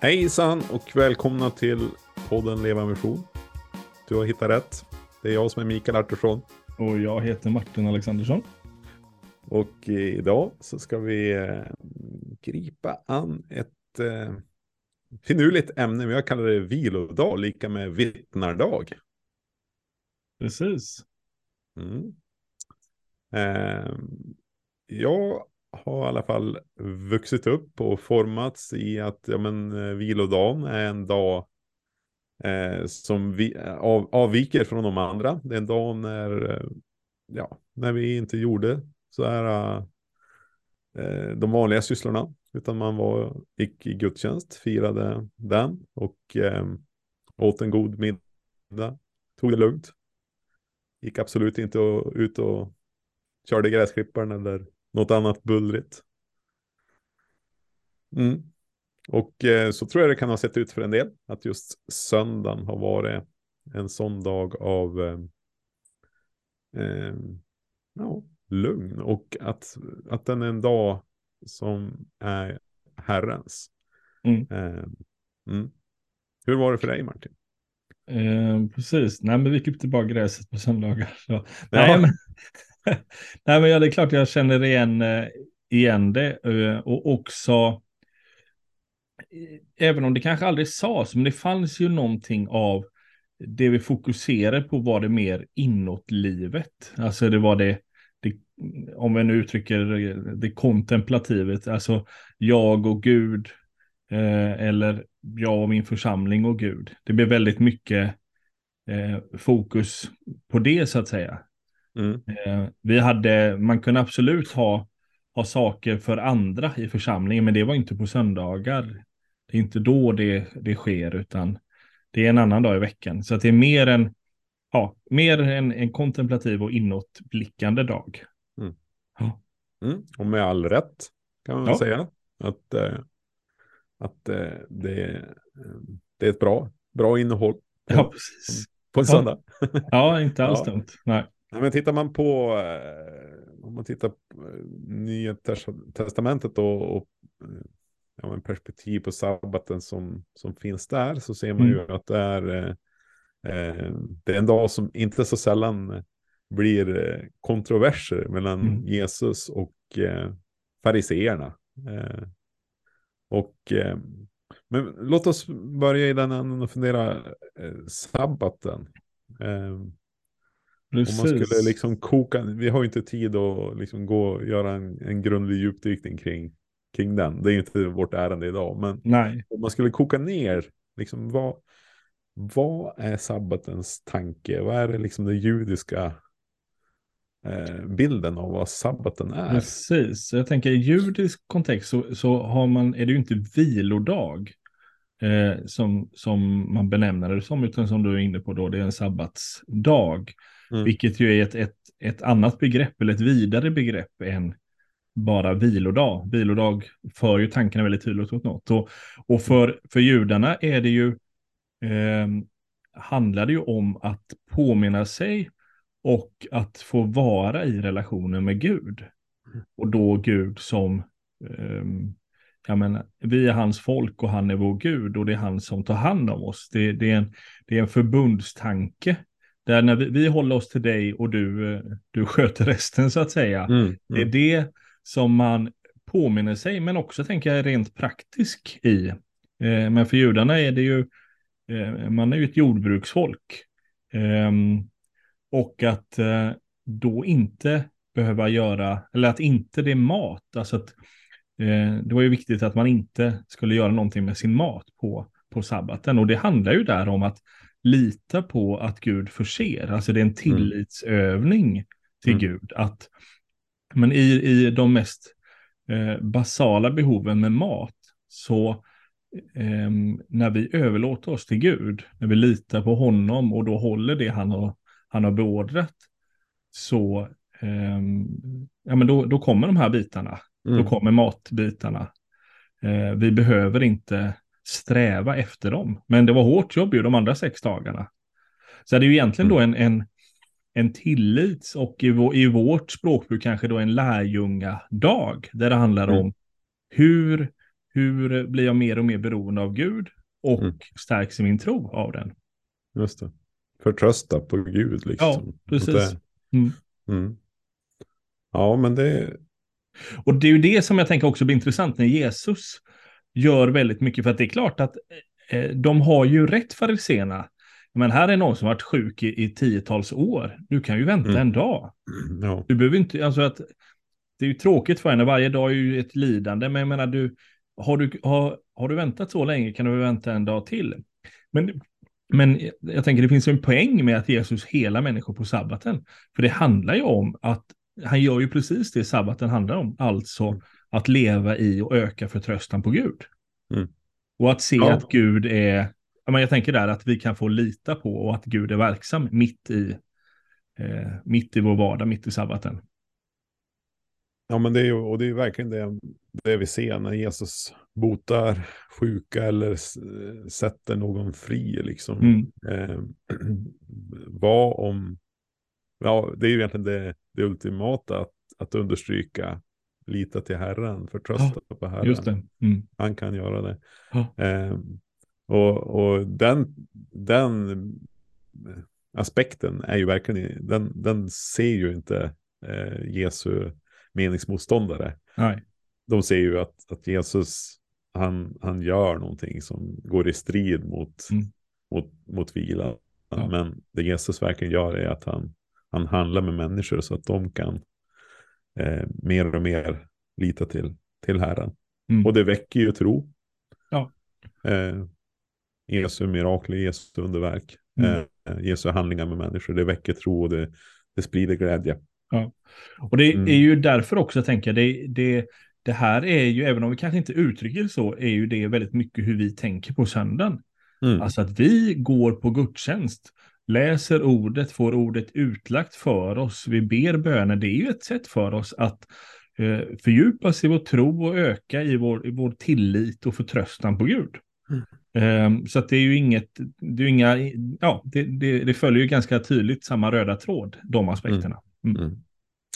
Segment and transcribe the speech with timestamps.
[0.00, 1.88] Hejsan och välkomna till
[2.28, 3.22] podden Leva Mission.
[4.08, 4.84] Du har hittat rätt.
[5.22, 6.40] Det är jag som är Mikael Artursson.
[6.78, 8.42] Och jag heter Martin Alexandersson.
[9.40, 11.62] Och idag så ska vi eh,
[12.42, 14.34] gripa an ett eh,
[15.22, 16.04] finurligt ämne.
[16.04, 18.92] Jag kallar det vilodag, lika med vittnardag.
[20.40, 21.04] Precis.
[21.80, 22.14] Mm.
[23.32, 23.92] Eh,
[24.86, 26.58] jag har i alla fall
[27.10, 31.46] vuxit upp och formats i att ja, men, eh, vilodagen är en dag
[32.44, 35.40] eh, som vi, eh, av, avviker från de andra.
[35.44, 36.66] Det är en dag när, eh,
[37.26, 39.76] ja, när vi inte gjorde så här
[40.98, 42.34] eh, de vanliga sysslorna.
[42.52, 46.66] Utan man var, gick i gudstjänst, firade den och eh,
[47.36, 48.98] åt en god middag.
[49.40, 49.92] Tog det lugnt.
[51.02, 51.78] Gick absolut inte
[52.14, 52.72] ut och
[53.48, 56.02] körde gräsklipparen eller något annat bullrigt.
[58.16, 58.42] Mm.
[59.08, 61.10] Och eh, så tror jag det kan ha sett ut för en del.
[61.26, 63.24] Att just söndagen har varit
[63.74, 65.18] en sån dag av eh,
[66.82, 67.14] eh,
[67.92, 69.00] ja, lugn.
[69.00, 69.76] Och att,
[70.10, 71.02] att den är en dag
[71.46, 72.58] som är
[72.96, 73.70] Herrens.
[74.22, 74.46] Mm.
[74.50, 74.84] Eh,
[75.50, 75.70] mm.
[76.46, 77.32] Hur var det för dig Martin?
[78.10, 81.14] Eh, precis, nej men vi klippte bara gräset på söndagar.
[81.26, 81.46] Så.
[81.70, 82.10] Nej, men,
[83.44, 85.24] nej men ja, det är klart jag känner igen, eh,
[85.70, 86.38] igen det.
[86.44, 87.82] Eh, och också,
[89.30, 92.84] eh, även om det kanske aldrig sades, men det fanns ju någonting av
[93.38, 96.92] det vi fokuserade på var det mer inåt livet.
[96.96, 97.78] Alltså det var det,
[98.20, 98.32] det
[98.96, 102.06] om vi nu uttrycker det, det kontemplativet, alltså
[102.38, 103.48] jag och Gud,
[104.10, 106.90] eh, eller jag och min församling och Gud.
[107.04, 108.14] Det blev väldigt mycket
[108.88, 110.10] eh, fokus
[110.48, 111.38] på det så att säga.
[111.98, 112.20] Mm.
[112.26, 114.88] Eh, vi hade, man kunde absolut ha,
[115.34, 119.04] ha saker för andra i församlingen, men det var inte på söndagar.
[119.46, 121.58] Det är inte då det, det sker, utan
[122.10, 123.22] det är en annan dag i veckan.
[123.22, 124.14] Så det är mer en,
[124.72, 128.24] ja, mer en, en kontemplativ och inåtblickande dag.
[128.60, 128.74] Mm.
[129.18, 129.40] Ja.
[129.84, 130.02] Mm.
[130.18, 131.06] Och med all rätt
[131.44, 131.78] kan man Ja.
[131.78, 132.08] säga.
[132.44, 132.98] Att, eh,
[133.98, 135.24] att eh, det,
[136.18, 137.54] det är ett bra, bra innehåll
[137.86, 138.64] ja, precis.
[138.92, 139.38] på en söndag.
[139.90, 140.72] Ja, inte alls Ja.
[140.72, 140.86] dumt.
[141.04, 141.24] Nej.
[141.52, 146.96] Nej, men tittar man på, eh, om man tittar på eh, Nya tes- Testamentet och,
[146.96, 147.08] och
[147.44, 147.62] eh,
[148.22, 152.18] ja, men perspektiv på sabbaten som, som finns där så ser man ju att det
[152.18, 152.68] är,
[153.48, 153.92] eh,
[154.24, 156.02] det är en dag som inte så sällan
[156.50, 158.86] blir kontroverser mellan Mm.
[158.86, 160.32] Jesus och eh,
[160.82, 161.56] fariseerna.
[161.88, 162.28] Eh,
[163.28, 163.98] och, eh,
[164.68, 165.46] men låt oss
[165.80, 167.16] börja i den änden och fundera
[167.58, 168.88] eh, sabbaten.
[170.90, 171.20] Precis.
[171.20, 174.74] om man skulle liksom koka, vi har ju inte tid att liksom gå och göra
[174.74, 176.52] en, en grundlig djupdykning kring,
[176.96, 177.42] kring den.
[177.42, 178.78] Det är inte vårt ärende idag.
[178.80, 180.64] Men Nej, om man skulle koka ner,
[180.96, 181.54] liksom vad,
[182.34, 184.60] vad är sabbatens tanke?
[184.60, 186.14] Vad är det liksom den judiska
[187.46, 189.50] eh, bilden av vad sabbaten är?
[189.50, 194.52] Precis, jag tänker i judisk kontext så, så har man, är det ju inte vilodag
[195.22, 198.78] eh, som, som man benämner det som, utan som du är inne på då, det
[198.78, 200.32] är en sabbatsdag.
[200.70, 200.84] Mm.
[200.84, 204.54] Vilket ju är ett, ett, ett annat begrepp, eller ett vidare begrepp än
[205.14, 206.28] bara vilodag.
[206.32, 206.84] Vilodag
[207.14, 208.70] för ju tankarna väldigt tydligt åt något.
[208.70, 208.88] Och,
[209.26, 211.08] och för, för judarna är det ju,
[211.84, 212.28] eh,
[212.92, 215.50] handlar det ju om att påminna sig
[216.02, 219.04] och att få vara i relationen med Gud.
[219.76, 221.02] Och då Gud som,
[221.58, 222.14] ehm,
[222.66, 225.60] jag menar, vi är hans folk och han är vår Gud och det är han
[225.60, 226.68] som tar hand om oss.
[226.72, 227.32] Det, det, är, en,
[227.66, 229.16] det är en förbundstanke.
[229.68, 231.80] Där när vi, vi håller oss till dig och du, eh,
[232.10, 233.64] du sköter resten så att säga.
[233.64, 234.66] Mm, Det är mm, det
[235.02, 235.72] som man
[236.10, 239.08] påminner sig, men också tänker jag rent praktisk i.
[239.08, 240.98] Eh, men för judarna är det ju,
[241.70, 243.64] eh, man är ju ett jordbruksfolk.
[244.12, 244.88] Ehm,
[245.50, 246.50] och att eh,
[246.86, 247.84] då inte
[248.14, 250.94] behöva göra, eller att inte det är mat, alltså att
[251.60, 255.26] eh, det var ju viktigt att man inte skulle göra någonting med sin mat på,
[255.50, 256.18] på sabbaten.
[256.18, 257.38] Och det handlar ju där om att
[257.90, 261.84] lita på att Gud förser, alltså det är en tillitsövning
[262.22, 262.40] till Mm.
[262.40, 262.72] Gud.
[262.76, 263.08] Att,
[263.94, 265.34] men i, i de mest
[265.88, 267.94] eh, basala behoven med mat,
[268.28, 268.84] så
[269.54, 274.16] ehm, när vi överlåter oss till Gud, när vi litar på honom och då håller
[274.16, 274.74] det han har,
[275.08, 275.94] han har beordrat,
[276.70, 277.28] så
[277.60, 278.26] ehm,
[278.82, 280.38] ja, men då, då kommer de här bitarna.
[280.68, 280.78] mm.
[280.82, 282.10] Då kommer matbitarna.
[282.82, 284.34] Eh, vi behöver inte
[284.68, 286.02] sträva efter dem.
[286.06, 288.10] Men det var hårt jobb ju de andra sex dagarna.
[288.84, 290.04] Så det är ju egentligen då en, en,
[290.74, 295.48] en tillits och i, vår, i vårt språkbruk kanske då en lärjungadag.
[295.52, 296.20] Där det handlar Mm.
[296.20, 296.32] om
[296.90, 297.50] hur,
[297.94, 300.08] hur blir jag mer och mer beroende av Gud
[300.42, 300.74] och Mm.
[301.00, 302.32] stärks i min tro av den.
[302.94, 303.30] Just det.
[303.82, 305.28] Förtrösta på Gud liksom.
[305.28, 306.16] Ja, precis.
[306.52, 306.70] Mm.
[307.08, 307.36] Mm.
[308.52, 309.36] Ja, men det...
[310.24, 312.76] Och det är ju det som jag tänker också blir intressant när Jesus
[313.34, 314.24] gör väldigt mycket.
[314.24, 314.96] För att det är klart att
[315.50, 317.48] eh, de har ju rätt fariséerna.
[317.94, 320.56] Men här är någon som varit sjuk i, i tiotals år.
[320.68, 321.40] Du kan ju vänta Mm.
[321.40, 321.92] en dag.
[322.42, 323.60] Ja, Du behöver inte, alltså att
[324.38, 325.24] det är ju tråkigt för henne.
[325.24, 326.68] Varje dag är ju ett lidande.
[326.68, 327.34] Men jag menar, du,
[327.76, 330.94] har, du, har, har du väntat så länge kan du vänta en dag till.
[331.52, 331.80] Men,
[332.34, 336.04] men jag tänker det finns en poäng med att Jesus helar människor på sabbaten.
[336.36, 337.64] För det handlar ju om att
[338.04, 339.96] han gör ju precis det sabbaten handlar om.
[339.98, 340.60] Alltså Mm.
[340.90, 343.22] Att leva i och öka förtröstan på Gud.
[343.74, 343.88] Mm.
[344.38, 344.92] Och att se Ja.
[344.92, 345.94] att Gud är,
[346.24, 349.70] jag tänker där att vi kan få lita på och att Gud är verksam mitt
[349.70, 349.96] i,
[350.78, 352.80] eh, mitt i vår vardag, mitt i sabbaten.
[354.48, 355.98] ja men det är ju, och det är verkligen det,
[356.44, 358.68] det vi ser när Jesus botar
[359.00, 359.76] sjuka eller
[360.48, 362.18] sätter någon fri liksom.
[362.18, 362.46] Mm.
[362.68, 363.00] Eh,
[364.26, 365.18] vad om,
[366.04, 369.62] ja det är ju egentligen det, det ultimata att, att understryka,
[370.08, 372.48] lita till Herren, förtrösta på Herren.
[372.62, 372.82] Mm.
[372.96, 373.78] Han kan göra det.
[374.12, 374.44] Ja.
[374.44, 374.78] Eh,
[375.48, 376.74] och, och den,
[377.12, 377.92] den
[379.12, 382.34] aspekten är ju verkligen, den, den ser ju inte
[382.66, 383.70] eh, Jesu
[384.12, 385.16] meningsmotståndare.
[385.36, 385.64] Nej.
[386.06, 387.76] De ser ju att, att Jesus,
[388.14, 391.44] han, han gör någonting som går i strid mot, Mm.
[391.90, 392.96] mot, mot vila.
[393.28, 393.48] Ja.
[393.48, 395.54] Men det Jesus verkligen gör är att han,
[395.90, 397.80] han handlar med människor så att de kan
[398.78, 400.94] eh, mer och mer lita till,
[401.26, 401.70] till Herren.
[402.10, 402.26] Mm.
[402.26, 403.32] Och det väcker ju tro.
[403.90, 404.12] Ja.
[404.64, 405.04] Eh,
[405.86, 408.24] Jesu mirakel, Jesu underverk, Mm.
[408.48, 410.72] eh, Jesu handlingar med människor, det väcker tro och det,
[411.16, 411.98] det sprider glädje.
[413.00, 413.48] Och det Mm.
[413.48, 415.46] är ju därför också, tänker jag, det, det,
[415.82, 418.66] det här är ju, även om vi kanske inte uttrycker det så, är ju det
[418.66, 420.62] väldigt mycket hur vi tänker på söndagen.
[421.02, 421.22] Mm.
[421.22, 423.32] Alltså att vi går på gudstjänst,
[423.68, 427.56] läser ordet, får ordet utlagt för oss, vi ber böner.
[427.56, 429.06] Det är ju ett sätt för oss att
[429.58, 433.98] eh, fördjupa sig i vår tro och öka i vår, i vår tillit och förtröstan
[433.98, 434.30] på Gud.
[434.70, 435.62] Mm.
[435.62, 436.48] Eh, så att det är ju inget,
[436.78, 437.36] det är inga,
[437.80, 441.60] ja, det, det, det följer ju ganska tydligt samma röda tråd, de aspekterna.
[441.84, 442.16] Mm.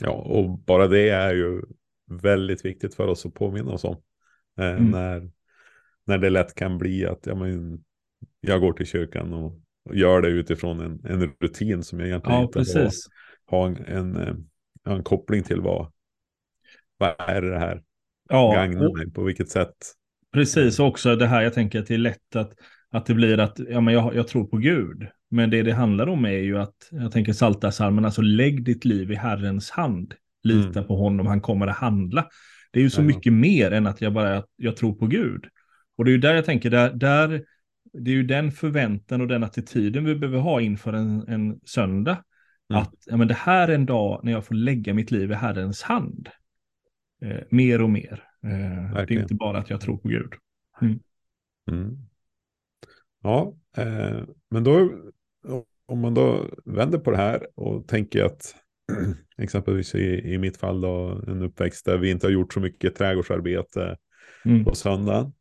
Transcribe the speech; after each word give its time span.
Ja, 0.02 0.10
och 0.10 0.58
bara 0.58 0.88
det 0.88 1.08
är 1.08 1.34
ju 1.34 1.62
väldigt 2.10 2.64
viktigt 2.64 2.94
för 2.94 3.06
oss 3.06 3.26
att 3.26 3.34
påminna 3.34 3.70
oss 3.70 3.84
om. 3.84 3.96
Eh, 4.58 4.66
Mm. 4.66 4.90
när, 4.90 5.30
när 6.04 6.18
det 6.18 6.30
lätt 6.30 6.54
kan 6.54 6.78
bli 6.78 7.06
att 7.06 7.26
ja, 7.26 7.34
men, 7.34 7.80
jag 8.40 8.60
går 8.60 8.72
till 8.72 8.86
kyrkan 8.86 9.32
och, 9.32 9.61
och 9.84 9.96
gör 9.96 10.22
det 10.22 10.28
utifrån 10.28 10.80
en, 10.80 11.00
en 11.04 11.32
rutin 11.40 11.82
som 11.82 11.98
jag 12.00 12.08
egentligen 12.08 12.38
Ja, 12.38 12.44
inte 12.44 12.58
har, 12.58 12.64
precis. 12.64 13.08
har 13.46 13.66
en, 13.66 13.76
en, 13.76 14.16
eh, 14.16 14.34
har 14.84 14.96
en 14.96 15.02
koppling 15.04 15.42
till 15.42 15.60
vad, 15.60 15.92
vad 16.98 17.14
är 17.18 17.42
det 17.42 17.58
här 17.58 17.82
Ja, 18.28 18.52
gagnar 18.54 18.96
mig, 18.96 19.10
på 19.12 19.22
vilket 19.22 19.48
sätt. 19.50 19.74
Precis, 20.32 20.78
också 20.78 21.16
det 21.16 21.26
här 21.26 21.42
jag 21.42 21.54
tänker 21.54 21.80
att 21.80 21.86
det 21.86 21.94
är 21.94 21.98
lätt 21.98 22.36
att, 22.36 22.52
att 22.90 23.06
det 23.06 23.14
blir 23.14 23.38
att 23.40 23.58
ja, 23.68 23.80
men 23.80 23.94
jag, 23.94 24.14
jag 24.14 24.28
tror 24.28 24.44
på 24.44 24.56
Gud. 24.56 25.06
Men 25.30 25.50
det 25.50 25.62
det 25.62 25.72
handlar 25.72 26.06
om 26.06 26.24
är 26.24 26.30
ju 26.30 26.58
att, 26.58 26.74
jag 26.90 27.12
tänker 27.12 27.32
Saltarsalmen, 27.32 28.04
alltså 28.04 28.22
lägg 28.22 28.64
ditt 28.64 28.84
liv 28.84 29.10
i 29.12 29.14
Herrens 29.14 29.70
hand. 29.70 30.14
Lita 30.44 30.68
Mm. 30.78 30.84
på 30.86 30.96
honom, 30.96 31.26
han 31.26 31.40
kommer 31.40 31.66
att 31.66 31.76
handla. 31.76 32.28
Det 32.72 32.78
är 32.78 32.82
ju 32.82 32.90
så 32.90 33.00
Ja. 33.00 33.04
mycket 33.06 33.32
mer 33.32 33.70
än 33.70 33.86
att 33.86 34.00
jag 34.00 34.12
bara 34.12 34.44
jag 34.56 34.76
tror 34.76 34.94
på 34.94 35.06
Gud. 35.06 35.44
Och 35.96 36.04
det 36.04 36.10
är 36.10 36.12
ju 36.12 36.18
där 36.18 36.34
jag 36.34 36.44
tänker, 36.44 36.70
där, 36.70 36.90
där, 36.92 37.42
det 37.92 38.10
är 38.10 38.14
ju 38.14 38.22
den 38.22 38.52
förväntan 38.52 39.20
och 39.20 39.28
den 39.28 39.44
attityden 39.44 40.04
vi 40.04 40.14
behöver 40.14 40.38
ha 40.38 40.60
inför 40.60 40.92
en, 40.92 41.28
en 41.28 41.60
söndag. 41.64 42.24
Mm. 42.70 42.82
Att 42.82 42.94
ja, 43.06 43.16
men 43.16 43.28
det 43.28 43.34
här 43.34 43.68
är 43.68 43.74
en 43.74 43.86
dag 43.86 44.20
när 44.22 44.32
jag 44.32 44.44
får 44.44 44.54
lägga 44.54 44.94
mitt 44.94 45.10
liv 45.10 45.30
i 45.30 45.34
Herrens 45.34 45.82
hand. 45.82 46.28
Eh, 47.22 47.40
mer 47.50 47.82
och 47.82 47.90
mer. 47.90 48.24
Eh, 48.44 49.04
det 49.06 49.14
är 49.14 49.22
inte 49.22 49.34
bara 49.34 49.58
att 49.58 49.70
jag 49.70 49.80
tror 49.80 49.96
på 49.96 50.08
Gud. 50.08 50.32
Mm. 51.70 51.98
Ja, 53.22 53.56
eh, 53.76 54.22
men 54.50 54.64
då 54.64 54.90
om 55.86 55.98
man 55.98 56.14
då 56.14 56.50
vänder 56.64 56.98
på 56.98 57.10
det 57.10 57.16
här 57.16 57.46
och 57.54 57.88
tänker 57.88 58.24
att 58.24 58.54
exempelvis 59.38 59.94
i, 59.94 60.32
i 60.34 60.38
mitt 60.38 60.56
fall 60.56 60.80
då 60.80 61.22
en 61.26 61.42
uppväxt 61.42 61.84
där 61.84 61.98
vi 61.98 62.10
inte 62.10 62.26
har 62.26 62.32
gjort 62.32 62.52
så 62.52 62.60
mycket 62.60 62.94
trädgårdsarbete 62.94 63.96
Mm. 64.44 64.64
på 64.64 64.74
söndagen. 64.74 65.32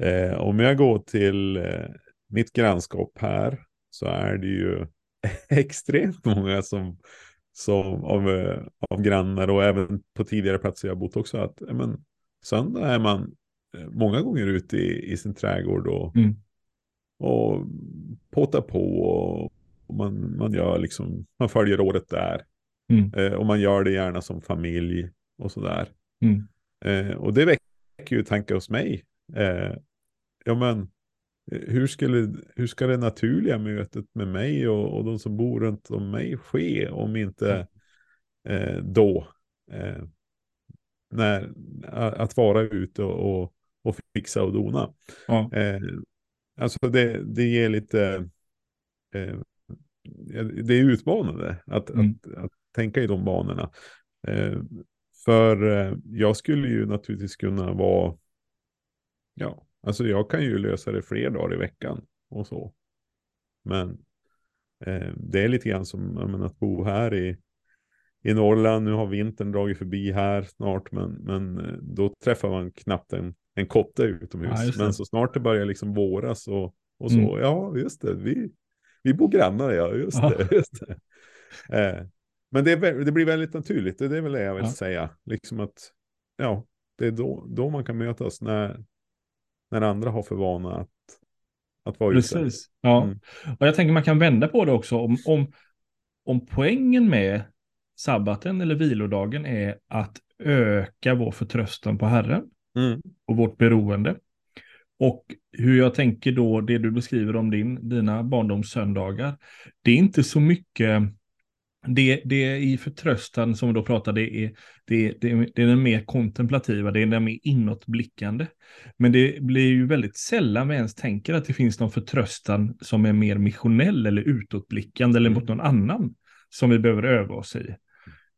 Eh, 0.00 0.40
om 0.40 0.58
jag 0.58 0.76
går 0.76 0.98
till 0.98 1.56
eh, 1.56 1.90
mitt 2.28 2.52
grannskap 2.52 3.12
här 3.18 3.60
så 3.90 4.06
är 4.06 4.36
det 4.36 4.46
ju 4.46 4.86
extremt 5.48 6.24
många 6.24 6.62
som, 6.62 6.98
som 7.52 8.04
av, 8.04 8.30
eh, 8.30 8.62
av 8.90 9.02
grannar 9.02 9.48
och 9.50 9.64
även 9.64 10.02
på 10.14 10.24
tidigare 10.24 10.58
platser 10.58 10.88
jag 10.88 10.98
bott 10.98 11.16
också 11.16 11.38
att 11.38 11.60
men, 11.60 12.04
söndag 12.44 12.86
är 12.86 12.98
man 12.98 13.34
eh, 13.76 13.88
många 13.90 14.20
gånger 14.20 14.46
ute 14.46 14.76
i, 14.76 15.12
i 15.12 15.16
sin 15.16 15.34
trädgård 15.34 15.86
och, 15.86 16.16
Mm. 16.16 16.34
och 17.18 17.66
påtar 18.30 18.60
på 18.60 19.00
och, 19.00 19.52
och 19.86 19.94
man, 19.94 20.36
man 20.36 20.52
gör 20.52 20.78
liksom, 20.78 21.26
man 21.38 21.48
följer 21.48 21.80
året 21.80 22.08
där. 22.08 22.42
Mm. 22.92 23.14
Eh, 23.14 23.32
och 23.32 23.46
man 23.46 23.60
gör 23.60 23.84
det 23.84 23.90
gärna 23.90 24.20
som 24.20 24.40
familj 24.40 25.10
och 25.38 25.52
sådär. 25.52 25.88
Mm. 26.22 26.48
Eh, 26.84 27.16
och 27.16 27.34
det 27.34 27.44
väcker 27.44 28.16
ju 28.16 28.22
tankar 28.22 28.54
hos 28.54 28.70
mig. 28.70 29.04
Eh, 29.36 29.76
ja 30.44 30.54
men, 30.54 30.80
eh, 31.52 31.60
hur, 31.68 31.86
skulle, 31.86 32.34
hur 32.56 32.66
ska 32.66 32.86
det 32.86 32.96
naturliga 32.96 33.58
mötet 33.58 34.06
med 34.12 34.28
mig 34.28 34.68
och, 34.68 34.98
och 34.98 35.04
de 35.04 35.18
som 35.18 35.36
bor 35.36 35.60
runt 35.60 35.90
om 35.90 36.10
mig 36.10 36.36
ske 36.36 36.88
om 36.88 37.16
inte 37.16 37.68
eh, 38.48 38.76
då? 38.76 39.28
Eh, 39.72 40.04
när, 41.12 41.52
att 41.92 42.36
vara 42.36 42.60
ute 42.60 43.02
och, 43.02 43.42
och, 43.42 43.54
och 43.82 43.96
fixa 44.14 44.42
och 44.42 44.52
dona. 44.52 44.94
Ja. 45.28 45.50
Eh, 45.52 45.80
alltså 46.56 46.88
det, 46.88 47.22
det 47.24 47.44
ger 47.44 47.68
lite, 47.68 48.28
eh, 49.14 49.38
det 50.64 50.74
är 50.74 50.90
utmanande 50.90 51.56
att, 51.66 51.90
Mm. 51.90 52.10
att, 52.10 52.44
att 52.44 52.50
tänka 52.74 53.02
i 53.02 53.06
de 53.06 53.24
banorna. 53.24 53.70
Eh, 54.26 54.60
för 55.24 55.56
jag 56.04 56.36
skulle 56.36 56.68
ju 56.68 56.86
naturligtvis 56.86 57.36
kunna 57.36 57.72
vara, 57.72 58.16
ja, 59.34 59.66
alltså 59.82 60.04
jag 60.06 60.30
kan 60.30 60.42
ju 60.42 60.58
lösa 60.58 60.92
det 60.92 61.02
fler 61.02 61.30
dagar 61.30 61.54
i 61.54 61.58
veckan 61.58 62.06
och 62.30 62.46
så. 62.46 62.72
Men 63.64 63.90
eh, 64.86 65.08
det 65.16 65.44
är 65.44 65.48
lite 65.48 65.68
grann 65.68 65.86
som 65.86 66.00
menar, 66.14 66.46
att 66.46 66.58
bo 66.58 66.84
här 66.84 67.14
i, 67.14 67.36
i 68.22 68.34
Norrland. 68.34 68.84
Nu 68.84 68.92
har 68.92 69.06
vintern 69.06 69.52
dragit 69.52 69.78
förbi 69.78 70.12
här 70.12 70.42
snart, 70.42 70.92
men, 70.92 71.10
men 71.12 71.58
eh, 71.58 71.72
då 71.82 72.14
träffar 72.24 72.50
man 72.50 72.72
knappt 72.72 73.12
en, 73.12 73.34
en 73.54 73.66
kotte 73.66 74.02
utomhus. 74.02 74.60
Ja, 74.64 74.66
det. 74.72 74.78
men 74.78 74.92
så 74.94 75.04
snart 75.04 75.34
det 75.34 75.40
börjar 75.40 75.64
liksom 75.64 75.94
våras 75.94 76.48
och, 76.48 76.74
och 76.98 77.12
så, 77.12 77.18
Mm. 77.18 77.40
ja 77.40 77.76
just 77.76 78.00
det, 78.00 78.14
vi, 78.14 78.50
vi 79.02 79.14
bor 79.14 79.28
grannar, 79.28 79.70
ja 79.72 79.94
just 79.94 80.18
Ja. 80.22 80.28
det. 80.38 80.48
Just 80.56 80.80
det. 80.86 80.96
Eh, 81.78 82.06
men 82.50 82.64
det, 82.64 82.72
är, 82.72 83.04
det 83.04 83.12
blir 83.12 83.24
väldigt 83.26 83.54
naturligt, 83.54 83.98
det 83.98 84.16
är 84.16 84.20
väl 84.20 84.32
det 84.32 84.42
jag 84.42 84.54
vill 84.54 84.64
Ja. 84.64 84.70
säga. 84.72 85.10
Liksom 85.24 85.60
att, 85.60 85.92
ja, 86.36 86.66
det 86.98 87.06
är 87.06 87.10
då, 87.10 87.46
då 87.48 87.70
man 87.70 87.84
kan 87.84 87.98
mötas 87.98 88.40
när, 88.40 88.84
när 89.70 89.80
andra 89.80 90.10
har 90.10 90.22
för 90.22 90.34
vana 90.34 90.76
att, 90.76 90.88
att 91.84 92.00
vara 92.00 92.18
ute. 92.18 92.34
Precis. 92.34 92.66
Ja. 92.80 93.02
Mm. 93.02 93.18
Och 93.58 93.66
jag 93.66 93.74
tänker 93.74 93.92
man 93.92 94.02
kan 94.02 94.18
vända 94.18 94.48
på 94.48 94.64
det 94.64 94.72
också. 94.72 94.98
Om, 94.98 95.16
om, 95.26 95.52
om 96.24 96.46
poängen 96.46 97.08
med 97.08 97.42
sabbaten 97.98 98.60
eller 98.60 98.74
vilodagen 98.74 99.46
är 99.46 99.78
att 99.88 100.16
öka 100.38 101.14
vår 101.14 101.30
förtröstan 101.30 101.98
på 101.98 102.06
Herren 102.06 102.50
Mm. 102.76 103.02
och 103.26 103.36
vårt 103.36 103.58
beroende. 103.58 104.16
Och 104.98 105.24
hur 105.52 105.78
jag 105.78 105.94
tänker 105.94 106.32
då, 106.32 106.60
det 106.60 106.78
du 106.78 106.90
beskriver 106.90 107.36
om 107.36 107.50
din, 107.50 107.88
dina 107.88 108.22
barndomssöndagar, 108.22 109.36
det 109.82 109.90
är 109.90 109.96
inte 109.96 110.24
så 110.24 110.40
mycket, 110.40 111.02
det, 111.86 112.22
det 112.24 112.44
är 112.44 112.56
i 112.56 112.78
förtröstan 112.78 113.56
som 113.56 113.68
vi 113.68 113.74
då 113.74 113.82
pratar, 113.82 114.12
det 114.12 114.44
är, 114.44 114.52
det, 114.84 115.20
det, 115.20 115.46
det 115.54 115.62
är 115.62 115.66
den 115.66 115.82
mer 115.82 116.04
kontemplativa, 116.04 116.90
det 116.90 117.00
är 117.02 117.06
den 117.06 117.24
mer 117.24 117.38
inåtblickande. 117.42 118.46
Men 118.96 119.12
det 119.12 119.42
blir 119.42 119.68
ju 119.68 119.86
väldigt 119.86 120.16
sällan 120.16 120.68
vi 120.68 120.74
ens 120.74 120.94
tänker 120.94 121.34
att 121.34 121.44
det 121.44 121.52
finns 121.52 121.80
någon 121.80 121.90
förtröstan 121.90 122.76
som 122.80 123.06
är 123.06 123.12
mer 123.12 123.38
missionell 123.38 124.06
eller 124.06 124.22
utåtblickande 124.22 125.16
eller 125.16 125.30
mot 125.30 125.48
någon 125.48 125.60
annan 125.60 126.14
som 126.48 126.70
vi 126.70 126.78
behöver 126.78 127.02
öva 127.02 127.34
oss 127.34 127.56
i. 127.56 127.74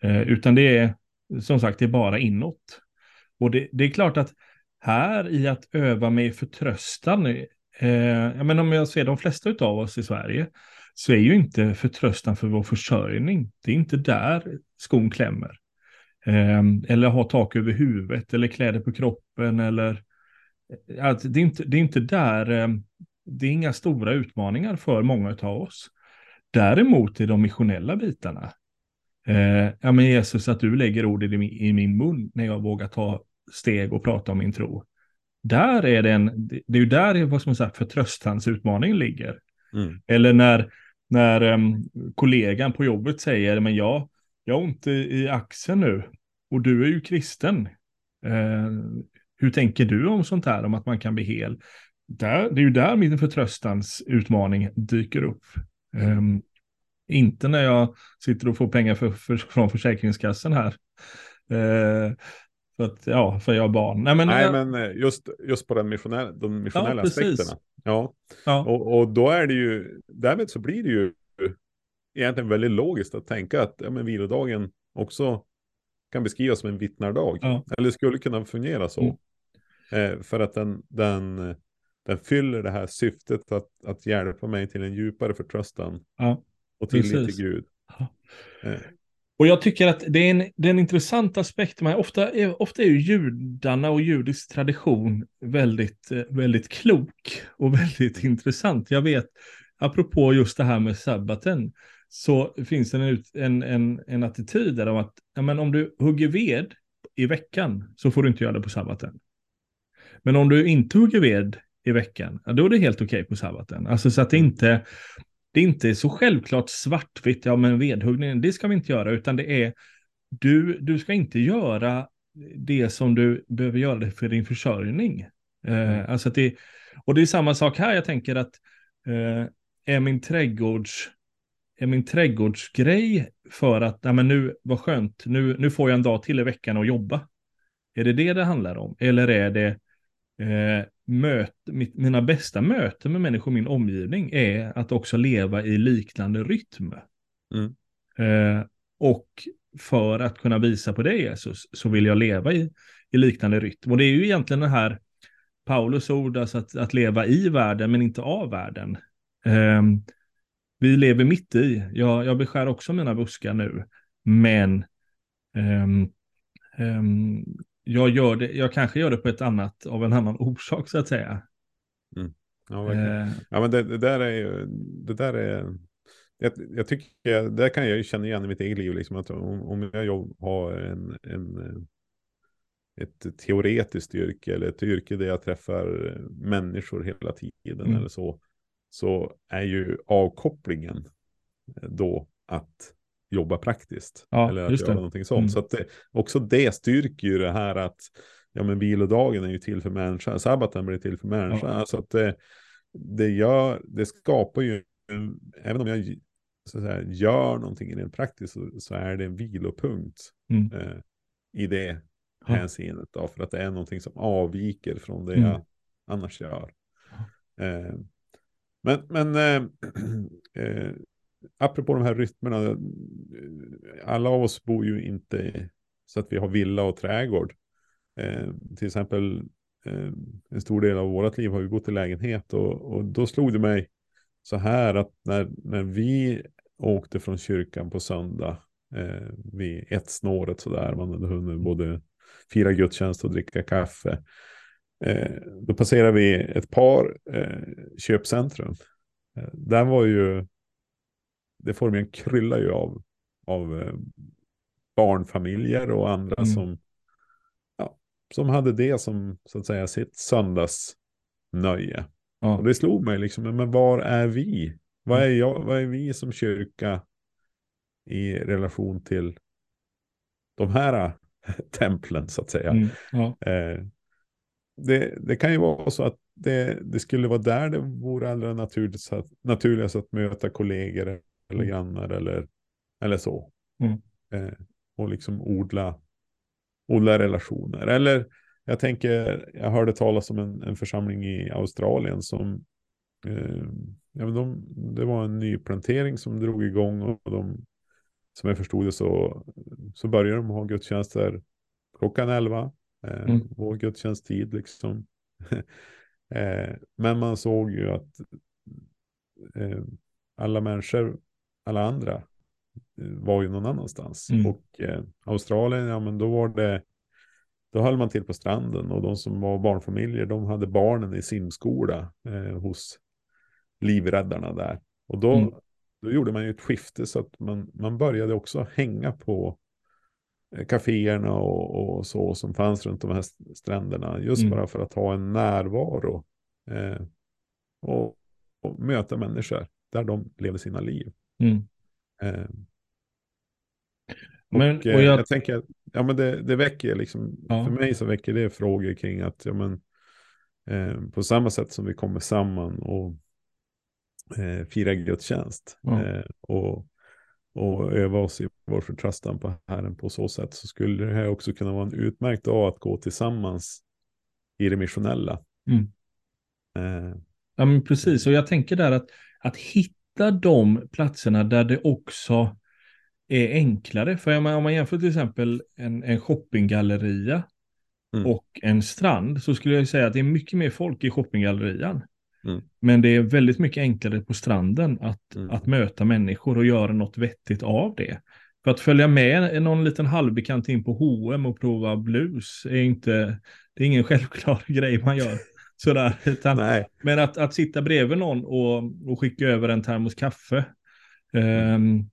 Eh, 0.03 0.23
utan 0.23 0.55
det 0.55 0.77
är, 0.77 0.95
som 1.41 1.61
sagt, 1.61 1.79
det 1.79 1.85
är 1.85 1.89
bara 1.89 2.19
inåt. 2.19 2.81
Och 3.41 3.51
det, 3.51 3.69
det 3.73 3.85
är 3.85 3.91
klart 3.91 4.17
att 4.17 4.33
här 4.81 5.31
i 5.31 5.47
att 5.49 5.75
öva 5.75 6.11
mig 6.11 6.33
förtröstan, 6.33 7.27
eh, 7.27 7.89
jag 8.37 8.47
menar 8.47 8.63
om 8.63 8.73
jag 8.73 8.89
ser 8.89 9.05
de 9.05 9.19
flesta 9.19 9.55
av 9.61 9.79
oss 9.79 9.99
i 9.99 10.03
Sverige, 10.03 10.47
så 10.95 11.13
är 11.13 11.17
ju 11.17 11.35
inte 11.35 11.75
förtröstan 11.75 12.37
för 12.37 12.47
vår 12.47 12.63
försörjning, 12.63 13.53
det 13.65 13.71
är 13.71 13.75
inte 13.75 13.97
där 13.97 14.59
skon 14.77 15.11
klämmer. 15.11 15.59
Eh, 16.27 16.63
eller 16.89 17.09
ha 17.09 17.25
tak 17.25 17.57
över 17.57 17.73
huvudet, 17.73 18.35
eller 18.35 18.49
kläder 18.49 18.81
på 18.81 18.93
kroppen, 18.93 19.61
eller 19.61 20.03
alltså, 21.01 21.29
det, 21.29 21.41
är 21.41 21.43
inte, 21.43 21.65
det 21.65 21.77
är 21.77 21.81
inte 21.81 22.01
där, 22.01 22.51
eh, 22.51 22.69
det 23.25 23.47
är 23.47 23.51
inga 23.51 23.73
stora 23.73 24.13
utmaningar 24.13 24.77
för 24.77 25.03
många 25.03 25.37
av 25.43 25.63
oss. 25.63 25.89
Däremot 26.51 27.21
i 27.21 27.27
de 27.27 27.43
missionella 27.43 27.97
bitarna, 27.97 28.53
Eh, 29.27 29.71
ja 29.81 29.93
men 29.93 30.05
Jesus, 30.05 30.49
att 30.49 30.61
du 30.61 30.77
lägger 30.77 31.05
ord 31.05 31.23
i 31.23 31.73
min, 31.73 31.97
mun 31.97 32.31
när 32.35 32.45
jag 32.45 32.63
vågar 32.63 32.89
ta 32.89 33.23
steg 33.53 33.93
och 33.93 34.05
prata 34.05 34.33
om 34.33 34.39
min 34.39 34.53
tro. 34.53 34.85
Där 35.43 35.87
är 35.87 36.03
det 36.03 36.13
en, 36.13 36.49
det 36.67 36.79
är 36.79 36.83
ju 36.83 36.87
där 36.87 37.25
vad 37.25 37.43
som 37.43 37.55
sagt 37.55 37.77
förtröstansutmaningen 37.77 38.99
ligger. 38.99 39.39
Mm. 39.73 40.01
Eller 40.07 40.33
när, 40.33 40.73
när 41.13 41.43
um, 41.43 41.85
kollegan 42.15 42.73
på 42.73 42.85
jobbet 42.85 43.21
säger, 43.21 43.61
men 43.61 43.75
jag, 43.75 44.09
jag 44.45 44.55
har 44.55 44.63
ont 44.63 44.87
i, 44.87 44.91
i 44.91 45.29
axeln 45.29 45.81
nu 45.81 46.03
och 46.51 46.61
du 46.61 46.85
är 46.85 46.89
ju 46.89 47.01
kristen. 47.01 47.69
Eh, 48.27 48.71
hur 49.37 49.51
tänker 49.51 49.85
du 49.85 50.07
om 50.07 50.25
sånt 50.25 50.47
här, 50.47 50.65
om 50.65 50.75
att 50.75 50.87
man 50.87 50.99
kan 50.99 51.15
bli 51.15 51.25
hel? 51.25 51.61
Där, 52.09 52.51
det 52.51 52.61
är 52.61 52.63
ju 52.63 52.71
där 52.71 52.97
min 52.97 53.19
förtröstans 53.19 54.03
utmaning 54.07 54.69
dyker 54.77 55.23
upp. 55.23 55.43
Um, 55.97 56.43
inte 57.09 57.49
när 57.49 57.63
jag 57.63 57.95
sitter 58.25 58.49
och 58.49 58.57
får 58.57 58.69
pengar 58.69 58.95
för, 58.95 59.11
för, 59.11 59.37
från 59.37 59.71
Försäkringskassan 59.71 60.53
här. 60.53 60.75
Eh, 61.51 62.13
för 62.77 62.85
att, 62.85 63.07
ja, 63.07 63.41
för 63.41 63.55
jag 63.55 63.63
har 63.63 63.69
barn. 63.69 64.05
Nej, 64.05 64.15
men, 64.15 64.29
Nej, 64.29 64.45
jag, 64.45 64.53
men 64.53 64.75
eh, 64.75 64.97
just, 64.97 65.29
just 65.49 65.67
på 65.67 65.75
den 65.75 65.89
missionella, 65.89 66.33
de 66.33 66.63
missionella 66.63 67.03
Ja, 67.03 67.09
aspekterna. 67.09 67.59
Ja, 67.85 68.13
ja, 68.47 68.65
och, 68.65 68.99
och 68.99 69.09
då 69.09 69.31
är 69.31 69.47
det 69.47 69.55
ju, 69.55 70.01
därmed 70.07 70.51
så 70.51 70.59
blir 70.59 70.83
det 70.83 70.89
ju 70.89 71.13
egentligen 72.15 72.49
väldigt 72.49 72.71
logiskt 72.71 73.15
att 73.15 73.27
tänka 73.27 73.63
att 73.63 73.75
ja, 73.79 73.91
men 73.91 74.07
vilodagen 74.07 74.71
också 74.95 75.45
kan 76.13 76.23
beskrivas 76.23 76.59
som 76.59 76.69
en 76.69 76.79
vittnardag. 76.79 77.39
Ja. 77.43 77.65
Eller 77.79 77.91
skulle 77.91 78.19
kunna 78.19 78.45
fungera 78.45 78.89
så. 78.89 79.19
Eh, 79.93 80.21
för 80.21 80.41
att 80.41 80.55
den, 80.55 80.83
den, 80.89 81.55
den 82.07 82.19
fyller 82.19 82.63
det 82.63 82.71
här 82.71 82.87
syftet 82.87 83.53
att, 83.53 83.69
att 83.87 84.07
hjälpa 84.07 84.47
mig 84.47 84.67
till 84.67 84.83
en 84.83 84.95
djupare 84.95 85.35
förtröstan 85.35 86.05
ja. 86.19 86.43
och 86.79 86.91
tillit 86.91 87.27
till 87.27 87.45
Gud. 87.45 87.65
Ja. 87.99 88.07
Eh, 88.63 88.81
och 89.43 89.49
jag 89.49 89.63
tycker 89.63 89.87
att 89.87 90.05
det 90.09 90.19
är 90.19 90.31
en, 90.31 90.39
det 90.57 90.69
är 90.69 90.71
en 90.71 90.79
intressant 90.79 91.39
aspekt. 91.39 91.81
Men 91.81 91.95
ofta, 91.95 92.31
är, 92.31 92.63
ofta 92.63 92.83
är 92.83 92.87
ju 92.87 93.01
judarna 93.01 93.91
och 93.91 94.01
judisk 94.01 94.53
tradition 94.53 95.27
väldigt, 95.41 96.11
eh, 96.11 96.23
väldigt 96.31 96.69
klok 96.69 97.43
och 97.57 97.75
väldigt 97.79 98.25
intressant. 98.25 98.91
Jag 98.91 99.03
vet, 99.03 99.27
apropå 99.79 100.35
just 100.35 100.57
det 100.57 100.65
här 100.65 100.81
med 100.81 100.99
sabbaten, 100.99 101.73
så 102.09 102.55
finns 102.67 102.91
det 102.91 102.99
en, 102.99 103.23
en, 103.35 103.63
en, 103.63 104.01
en 104.07 104.23
attityd 104.23 104.75
där 104.75 104.87
om 104.87 104.97
att 104.97 105.15
ja, 105.35 105.43
men 105.43 105.59
om 105.59 105.73
du 105.73 105.97
hugger 105.99 106.29
ved 106.29 106.75
i 107.15 107.27
veckan 107.27 107.95
så 107.97 108.11
får 108.11 108.23
du 108.23 108.29
inte 108.29 108.45
göra 108.45 108.55
det 108.55 108.63
på 108.63 108.71
sabbaten. 108.71 109.19
Men 110.23 110.37
om 110.37 110.49
du 110.49 110.67
inte 110.67 110.99
hugger 110.99 111.21
ved 111.21 111.57
i 111.85 111.93
veckan, 111.93 112.41
ja, 112.45 112.53
då 112.53 112.67
är 112.67 112.71
det 112.71 112.79
helt 112.79 113.03
okej 113.03 113.25
på 113.25 113.37
sabbaten. 113.37 113.87
Alltså 113.87 114.11
så 114.11 114.21
att 114.21 114.31
det 114.31 114.39
inte, 114.39 114.83
det 115.53 115.61
är 115.61 115.65
inte 115.65 115.95
så 115.95 116.09
självklart 116.09 116.69
svartvitt, 116.69 117.47
ja 117.47 117.57
men 117.57 117.79
vedhuggningen, 117.79 118.41
det 118.41 118.53
ska 118.53 118.69
vi 118.69 118.75
inte 118.75 118.93
göra, 118.93 119.11
utan 119.11 119.37
det 119.37 119.63
är, 119.63 119.75
du, 120.31 120.79
du 120.79 120.99
ska 120.99 121.13
inte 121.13 121.39
göra 121.39 122.09
det 122.57 122.91
som 122.91 123.15
du 123.15 123.45
behöver 123.49 123.79
göra 123.79 124.11
för 124.11 124.29
din 124.29 124.45
försörjning. 124.45 125.27
Eh, 125.67 126.11
alltså 126.11 126.29
att 126.29 126.35
det, 126.35 126.55
och 127.05 127.15
det 127.15 127.23
är 127.23 127.27
samma 127.27 127.55
sak 127.55 127.79
här, 127.79 127.95
jag 127.95 128.05
tänker 128.05 128.37
att 128.37 128.51
eh, 129.07 129.95
är 129.95 130.01
min 130.01 130.21
trädgårds, 130.21 131.11
är 131.79 131.87
min 131.87 132.05
trädgårdsgrej 132.05 133.31
för 133.51 133.81
att, 133.81 133.99
ja 134.03 134.13
men 134.13 134.29
nu, 134.29 134.55
vad 134.63 134.81
skönt, 134.81 135.23
nu, 135.27 135.57
nu 135.59 135.71
får 135.71 135.91
jag 135.91 135.97
en 135.97 136.03
dag 136.03 136.23
till 136.23 136.41
i 136.41 136.43
veckan 136.43 136.77
att 136.77 136.87
jobba. 136.87 137.29
Är 137.95 138.05
det 138.05 138.13
det 138.13 138.33
det 138.33 138.45
handlar 138.45 138.77
om? 138.77 138.97
Eller 138.99 139.29
är 139.29 139.51
det 139.51 139.69
eh, 140.45 140.87
möt, 141.05 141.55
mitt, 141.67 141.95
mina 141.95 142.23
bästa 142.23 142.61
möten 142.61 143.13
med 143.13 143.21
människor 143.21 143.53
i 143.53 143.55
min 143.55 143.67
omgivning 143.67 144.31
är 144.33 144.79
att 144.79 144.93
också 144.93 145.17
leva 145.17 145.63
i 145.63 145.79
liknande 145.79 146.45
rytm. 146.45 146.95
Mm. 147.55 147.75
Eh, 148.19 148.67
och 148.99 149.29
för 149.79 150.21
att 150.21 150.39
kunna 150.39 150.59
visa 150.59 150.93
på 150.93 151.03
det 151.03 151.17
Jesus 151.17 151.63
så 151.73 151.89
vill 151.89 152.07
jag 152.07 152.19
leva 152.19 152.53
i, 152.53 152.71
i 153.11 153.17
liknande 153.17 153.61
rytm. 153.61 153.91
Och 153.91 153.99
det 153.99 154.05
är 154.05 154.13
ju 154.13 154.25
egentligen 154.25 154.61
den 154.61 154.71
här 154.71 155.01
Paulus 155.65 156.11
ord, 156.11 156.37
alltså 156.37 156.59
att, 156.59 156.77
att 156.77 156.95
leva 156.95 157.27
i 157.27 157.49
världen 157.49 157.91
men 157.91 158.03
inte 158.03 158.23
av 158.23 158.51
världen. 158.51 158.97
Eh, 159.45 159.83
vi 160.79 160.97
lever 160.97 161.25
mitt 161.25 161.55
i, 161.55 161.83
jag, 161.93 162.25
jag 162.25 162.39
beskär 162.39 162.67
också 162.67 162.93
mina 162.93 163.15
buskar 163.15 163.55
nu, 163.55 163.85
men 164.25 164.85
ehm, 165.57 166.11
jag 167.85 168.11
gör 168.11 168.37
det, 168.37 168.53
jag 168.53 168.73
kanske 168.73 169.01
gör 169.01 169.11
det 169.11 169.17
på 169.17 169.29
ett 169.29 169.41
annat, 169.41 169.87
av 169.87 170.05
en 170.05 170.13
annan 170.13 170.37
orsak 170.37 170.89
så 170.89 170.99
att 170.99 171.09
säga. 171.09 171.43
ja, 172.69 172.83
verkligen. 172.83 173.29
Eh, 173.29 173.33
Ja, 173.51 173.61
men 173.61 173.71
det, 173.71 173.83
det 173.83 173.99
där 173.99 174.21
är 174.21 174.31
ju, 174.31 174.67
det 175.07 175.15
där 175.15 175.35
är, 175.35 175.75
jag, 176.39 176.53
jag 176.71 176.89
tycker, 176.89 177.49
det 177.49 177.71
kan 177.71 177.89
jag 177.89 177.97
ju 177.97 178.03
känna 178.03 178.27
igen 178.27 178.45
i 178.45 178.49
mitt 178.49 178.61
eget 178.61 178.79
liv, 178.79 178.95
liksom 178.95 179.17
att 179.17 179.31
om, 179.31 179.63
om 179.63 179.91
jag 179.93 180.05
jobb, 180.05 180.37
har 180.41 180.73
en, 180.73 181.19
en, 181.23 181.87
ett 183.01 183.39
teoretiskt 183.39 184.15
yrke 184.15 184.55
eller 184.55 184.67
ett 184.67 184.83
yrke 184.83 185.17
där 185.17 185.27
jag 185.27 185.43
träffar 185.43 186.17
människor 186.31 187.03
hela 187.05 187.33
tiden 187.33 187.53
Mm. 187.81 187.97
eller 187.97 188.09
så, 188.09 188.41
så 188.91 189.37
är 189.49 189.63
ju 189.63 189.99
avkopplingen 190.07 191.09
då 191.83 192.29
att 192.47 192.95
jobba 193.33 193.59
praktiskt. 193.59 194.27
Ja, 194.31 194.49
eller 194.49 194.65
att 194.65 194.81
göra 194.81 194.89
det. 194.89 194.95
någonting 194.95 195.25
sånt. 195.25 195.39
Mm. 195.39 195.49
Så 195.49 195.61
det, 195.77 195.87
också 196.11 196.39
det 196.39 196.75
styrker 196.75 197.29
ju 197.29 197.39
det 197.39 197.53
här 197.53 197.75
att 197.75 198.01
ja, 198.53 198.63
men 198.63 198.79
vilodagen 198.79 199.45
är 199.45 199.49
ju 199.49 199.59
till 199.59 199.81
för 199.83 199.91
människan, 199.91 200.41
sabbaten 200.41 200.87
blir 200.87 200.99
till 200.99 201.19
för 201.19 201.29
människan. 201.29 201.71
Ja. 201.71 201.77
Alltså 201.77 201.97
att 201.99 202.11
det, 202.11 202.37
det, 202.93 203.29
gör, 203.29 203.83
det 203.85 204.07
skapar 204.07 204.63
ju, 204.63 204.83
en- 205.13 205.41
även 205.63 205.81
om 205.83 205.87
jag 205.87 206.17
så 206.71 206.79
att 206.79 206.85
säga, 206.85 207.03
gör 207.03 207.59
någonting 207.59 207.97
rent 207.97 208.15
praktiskt 208.15 208.53
så, 208.53 208.71
så 208.79 208.95
är 208.95 209.17
det 209.17 209.25
en 209.25 209.37
vilopunkt 209.37 210.21
Mm. 210.51 210.73
eh, 210.73 210.97
i 211.53 211.67
det 211.67 212.01
Ja. 212.47 212.55
hänseendet. 212.55 213.09
Då, 213.13 213.27
för 213.29 213.43
att 213.43 213.51
det 213.51 213.59
är 213.59 213.71
någonting 213.71 214.01
som 214.01 214.13
avviker 214.17 214.97
från 214.97 215.27
det 215.27 215.35
Mm. 215.35 215.49
jag 215.49 215.65
annars 216.07 216.41
gör. 216.41 216.73
Eh, 217.61 217.95
men 218.83 219.01
men 219.09 219.35
eh, 219.35 219.69
eh, 220.65 220.91
apropå 221.59 221.95
de 221.95 222.03
här 222.03 222.15
rytmerna, 222.15 222.77
alla 224.05 224.31
av 224.31 224.43
oss 224.43 224.65
bor 224.65 224.85
ju 224.85 225.03
inte 225.03 225.71
så 226.07 226.21
att 226.21 226.27
vi 226.31 226.37
har 226.37 226.49
villa 226.49 226.83
och 226.83 226.97
trädgård. 226.97 227.55
Eh, 228.21 228.49
till 228.77 228.87
exempel 228.87 229.43
eh, 229.87 230.11
en 230.51 230.61
stor 230.61 230.81
del 230.81 230.99
av 230.99 231.11
vårt 231.11 231.39
liv 231.39 231.51
har 231.51 231.61
vi 231.61 231.69
bott 231.69 231.89
i 231.89 231.93
lägenhet 231.93 232.53
och, 232.53 232.93
och 232.93 233.05
då 233.05 233.27
slog 233.27 233.53
det 233.53 233.59
mig 233.59 233.89
så 234.43 234.57
här 234.57 234.95
att 234.95 235.11
när, 235.25 235.49
när 235.65 235.83
vi 235.83 236.43
åkte 236.79 237.21
från 237.21 237.39
kyrkan 237.39 237.91
på 237.91 238.01
söndag 238.01 238.63
eh, 238.97 239.29
vid 239.53 239.85
ett 239.89 240.11
snåret 240.11 240.61
sådär, 240.61 240.95
man 240.95 241.11
hade 241.11 241.27
hunnit 241.27 241.61
både 241.61 242.01
fira 242.53 242.73
gudstjänst 242.73 243.25
och 243.25 243.31
dricka 243.31 243.63
kaffe. 243.63 244.23
Eh, 245.05 245.37
då 245.63 245.75
passerade 245.75 246.13
vi 246.13 246.35
ett 246.35 246.71
par 246.71 247.17
eh, 247.33 247.85
köpcentrum. 247.99 248.75
Eh, 249.37 249.49
där 249.53 249.85
var 249.85 250.05
ju, 250.05 250.47
det 251.59 251.75
formen 251.75 252.07
kryllar 252.07 252.59
ju 252.59 252.71
av, 252.71 253.03
av 253.47 253.81
eh, 253.83 253.95
barnfamiljer 254.97 255.91
och 255.91 256.11
andra 256.11 256.37
Mm. 256.39 256.47
som, 256.47 256.79
ja, 257.77 257.99
som 258.35 258.49
hade 258.49 258.73
det 258.73 258.99
som 259.01 259.39
så 259.45 259.59
att 259.59 259.67
säga 259.67 259.87
sitt 259.87 260.17
söndags 260.17 260.97
nöje. 261.53 262.05
Ja. 262.41 262.59
Och 262.59 262.65
det 262.65 262.75
slog 262.75 263.05
mig 263.05 263.19
liksom, 263.19 263.57
men 263.57 263.71
var 263.71 263.99
är 263.99 264.27
vi? 264.27 264.79
Vad 265.03 265.23
är, 265.23 265.29
jag, 265.31 265.65
vad 265.65 265.79
är 265.79 265.87
vi 265.87 266.15
som 266.15 266.33
kyrka 266.33 267.03
i 268.11 268.35
relation 268.35 269.05
till 269.05 269.39
de 270.57 270.69
här 270.71 271.13
templen 271.71 272.29
så 272.29 272.43
att 272.43 272.51
säga? 272.51 272.71
Mm, 272.71 272.89
ja. 273.13 273.37
Eh, 273.41 273.85
det, 274.77 275.15
det 275.21 275.37
kan 275.37 275.53
ju 275.53 275.59
vara 275.59 275.91
så 275.91 276.03
att 276.03 276.17
det, 276.35 276.79
det 276.83 277.01
skulle 277.01 277.29
vara 277.29 277.39
där 277.39 277.71
det 277.71 277.79
vore 277.79 278.31
allra 278.31 278.55
naturligt, 278.55 279.11
naturligast 279.43 279.97
att 279.97 280.13
möta 280.13 280.51
kollegor 280.51 281.09
eller 281.09 281.21
Mm. 281.65 281.67
grannar 281.67 282.09
eller, 282.09 282.49
eller 283.03 283.17
så. 283.17 283.53
Mm. 283.81 284.01
Eh, 284.31 284.55
och 284.97 285.09
liksom 285.09 285.43
odla, 285.43 286.01
odla 286.89 287.19
relationer. 287.19 287.87
Eller 287.87 288.27
jag 288.65 288.81
tänker, 288.81 289.51
jag 289.55 289.71
hörde 289.71 289.93
talas 289.93 290.31
om 290.31 290.39
en, 290.39 290.63
en 290.63 290.77
församling 290.77 291.25
i 291.25 291.51
Australien 291.51 292.23
som, 292.23 292.65
eh, 293.27 293.65
ja, 294.13 294.25
men 294.25 294.35
de, 294.35 294.65
det 294.95 295.05
var 295.05 295.25
en 295.25 295.39
ny 295.39 295.59
plantering 295.59 296.19
som 296.19 296.41
drog 296.41 296.65
igång 296.65 297.03
och 297.03 297.31
de, 297.31 297.65
som 298.33 298.49
jag 298.49 298.59
förstod 298.59 298.85
det 298.85 298.93
så, 298.93 299.43
så 299.95 300.09
började 300.09 300.37
de 300.37 300.47
ha 300.47 300.65
gudstjänster 300.65 301.43
klockan 301.99 302.29
11. 302.29 302.73
Eh, 303.07 303.23
Mm. 303.23 303.49
Vår 303.57 303.77
gudstjänsttid 303.77 304.55
liksom. 304.55 305.07
eh, 306.35 306.77
men 306.97 307.19
man 307.19 307.37
såg 307.37 307.71
ju 307.71 307.91
att 307.91 308.21
eh, 309.55 309.83
alla 310.37 310.61
människor, 310.61 311.21
alla 311.65 311.83
andra 311.83 312.23
var 312.97 313.43
ju 313.43 313.49
någon 313.49 313.67
annanstans. 313.67 314.31
Mm. 314.31 314.47
Och 314.47 314.65
eh, 314.81 315.03
Australien, 315.25 315.87
ja 315.87 316.01
men 316.01 316.19
då 316.19 316.31
var 316.31 316.49
det, 316.49 316.83
då 317.73 317.83
höll 317.83 317.97
man 317.97 318.09
till 318.09 318.25
på 318.25 318.33
stranden 318.35 318.91
och 318.91 319.03
de 319.03 319.17
som 319.17 319.41
var 319.41 319.59
barnfamiljer, 319.59 320.27
de 320.27 320.45
hade 320.45 320.67
barnen 320.67 321.15
i 321.15 321.23
simskola 321.23 322.13
eh, 322.29 322.59
hos 322.61 322.99
livräddarna 323.81 324.53
där. 324.53 324.81
Och 325.09 325.19
då, 325.19 325.33
Mm. 325.35 325.55
då 326.03 326.11
gjorde 326.13 326.33
man 326.33 326.45
ju 326.45 326.51
ett 326.51 326.61
skifte 326.61 327.07
så 327.07 327.19
att 327.19 327.39
man, 327.41 327.71
man 327.75 327.99
började 327.99 328.35
också 328.35 328.67
hänga 328.75 329.13
på 329.13 329.59
eh, 330.57 330.67
kaféerna 330.67 331.33
och, 331.33 331.97
och 331.99 332.07
så 332.07 332.35
som 332.35 332.55
fanns 332.55 332.87
runt 332.87 333.01
de 333.01 333.11
här 333.11 333.19
st- 333.19 333.55
stränderna. 333.55 334.21
Just 334.21 334.43
Mm. 334.43 334.51
bara 334.57 334.67
för 334.67 334.81
att 334.81 334.95
ha 334.95 335.15
en 335.15 335.33
närvaro. 335.33 336.25
Eh, 336.71 337.03
och, 337.83 338.17
och 338.63 338.79
möta 338.81 339.17
människor 339.17 339.67
där 339.93 340.05
de 340.05 340.31
levde 340.39 340.59
sina 340.59 340.81
liv. 340.81 341.13
Mm. 341.39 341.69
Eh, 342.23 342.47
Men, 344.51 344.77
och, 344.77 344.87
eh, 344.87 344.95
och 344.95 345.03
jag... 345.03 345.19
jag, 345.19 345.27
tänker, 345.27 345.63
ja 345.93 346.03
men 346.03 346.17
det, 346.17 346.43
det 346.43 346.57
väcker 346.57 346.95
liksom, 346.95 347.37
Ja. 347.49 347.65
för 347.65 347.73
mig 347.73 347.95
så 347.95 348.05
väcker 348.05 348.35
det 348.35 348.51
frågor 348.51 348.95
kring 348.95 349.21
att, 349.21 349.43
ja 349.45 349.53
men, 349.53 349.81
eh, 350.71 351.01
på 351.15 351.23
samma 351.23 351.51
sätt 351.51 351.73
som 351.73 351.85
vi 351.85 351.95
kommer 351.95 352.21
samman 352.21 352.79
och 352.79 353.17
eh, 354.39 354.67
firar 354.67 354.93
gudstjänst 354.95 355.79
Ja. 355.83 356.05
eh, 356.05 356.25
och, 356.41 356.87
och 357.55 357.93
öva 357.93 358.19
oss 358.19 358.41
i 358.41 358.49
vår 358.67 358.81
förtröstan 358.81 359.39
på 359.39 359.55
Herren 359.67 359.97
på 359.97 360.09
så 360.09 360.29
sätt 360.29 360.55
så 360.55 360.67
skulle 360.67 361.05
det 361.05 361.15
här 361.15 361.29
också 361.29 361.53
kunna 361.53 361.73
vara 361.73 361.87
en 361.87 361.95
utmärkt 361.95 362.45
dag 362.45 362.69
att 362.69 362.79
gå 362.79 362.97
tillsammans 362.97 363.83
i 364.59 364.69
det 364.69 364.77
missionella. 364.77 365.41
Mm. 365.71 365.93
Eh, 366.79 367.17
Ja, 367.57 367.65
men 367.65 367.85
precis. 367.85 368.27
Och 368.27 368.33
jag 368.33 368.47
tänker 368.47 368.77
där 368.77 368.93
att, 368.93 369.07
att 369.41 369.57
hitta 369.57 370.31
de 370.31 370.89
platserna 370.93 371.45
där 371.45 371.65
det 371.65 371.81
också 371.85 372.57
är 373.33 373.53
enklare. 373.55 374.17
För 374.17 374.37
om 374.37 374.43
man 374.63 374.75
jämför 374.75 374.99
till 374.99 375.09
exempel 375.09 375.63
en, 375.77 376.03
en 376.03 376.21
shoppinggalleria 376.21 377.43
Mm. 378.17 378.27
och 378.27 378.45
en 378.63 378.83
strand 378.83 379.43
så 379.43 379.55
skulle 379.55 379.75
jag 379.75 379.89
säga 379.89 380.07
att 380.07 380.13
det 380.13 380.19
är 380.19 380.23
mycket 380.23 380.59
mer 380.59 380.71
folk 380.71 381.05
i 381.05 381.11
shoppinggallerian. 381.11 382.03
Mm. 382.45 382.61
Men 382.81 383.03
det 383.03 383.09
är 383.17 383.21
väldigt 383.21 383.59
mycket 383.59 383.81
enklare 383.81 384.21
på 384.21 384.35
stranden 384.35 384.99
att, 385.01 385.35
Mm. 385.37 385.51
att 385.51 385.67
möta 385.67 386.05
människor 386.05 386.59
och 386.59 386.67
göra 386.67 386.93
något 386.93 387.19
vettigt 387.19 387.63
av 387.63 387.95
det. 387.97 388.21
För 388.65 388.71
att 388.71 388.81
följa 388.81 389.09
med 389.09 389.63
någon 389.63 389.85
liten 389.85 390.07
halvbekant 390.07 390.69
in 390.69 390.85
på 390.85 390.93
H&M 390.93 391.47
och 391.47 391.61
prova 391.61 391.97
blus 391.97 392.67
är 392.71 392.77
inte, 392.83 393.39
det 393.75 393.83
är 393.83 393.87
ingen 393.87 394.05
självklar 394.09 394.63
grej 394.67 395.03
man 395.03 395.17
gör. 395.17 395.39
Sådär, 395.77 396.13
utan 396.25 396.57
nej, 396.57 396.87
men 397.03 397.19
att, 397.19 397.39
att 397.39 397.55
sitta 397.55 397.83
bredvid 397.83 398.19
någon 398.19 398.45
och, 398.45 399.11
och 399.13 399.21
skicka 399.21 399.45
över 399.45 399.69
en 399.69 399.83
termos 399.83 400.15
kaffe. 400.15 400.65
ehm, 401.33 402.05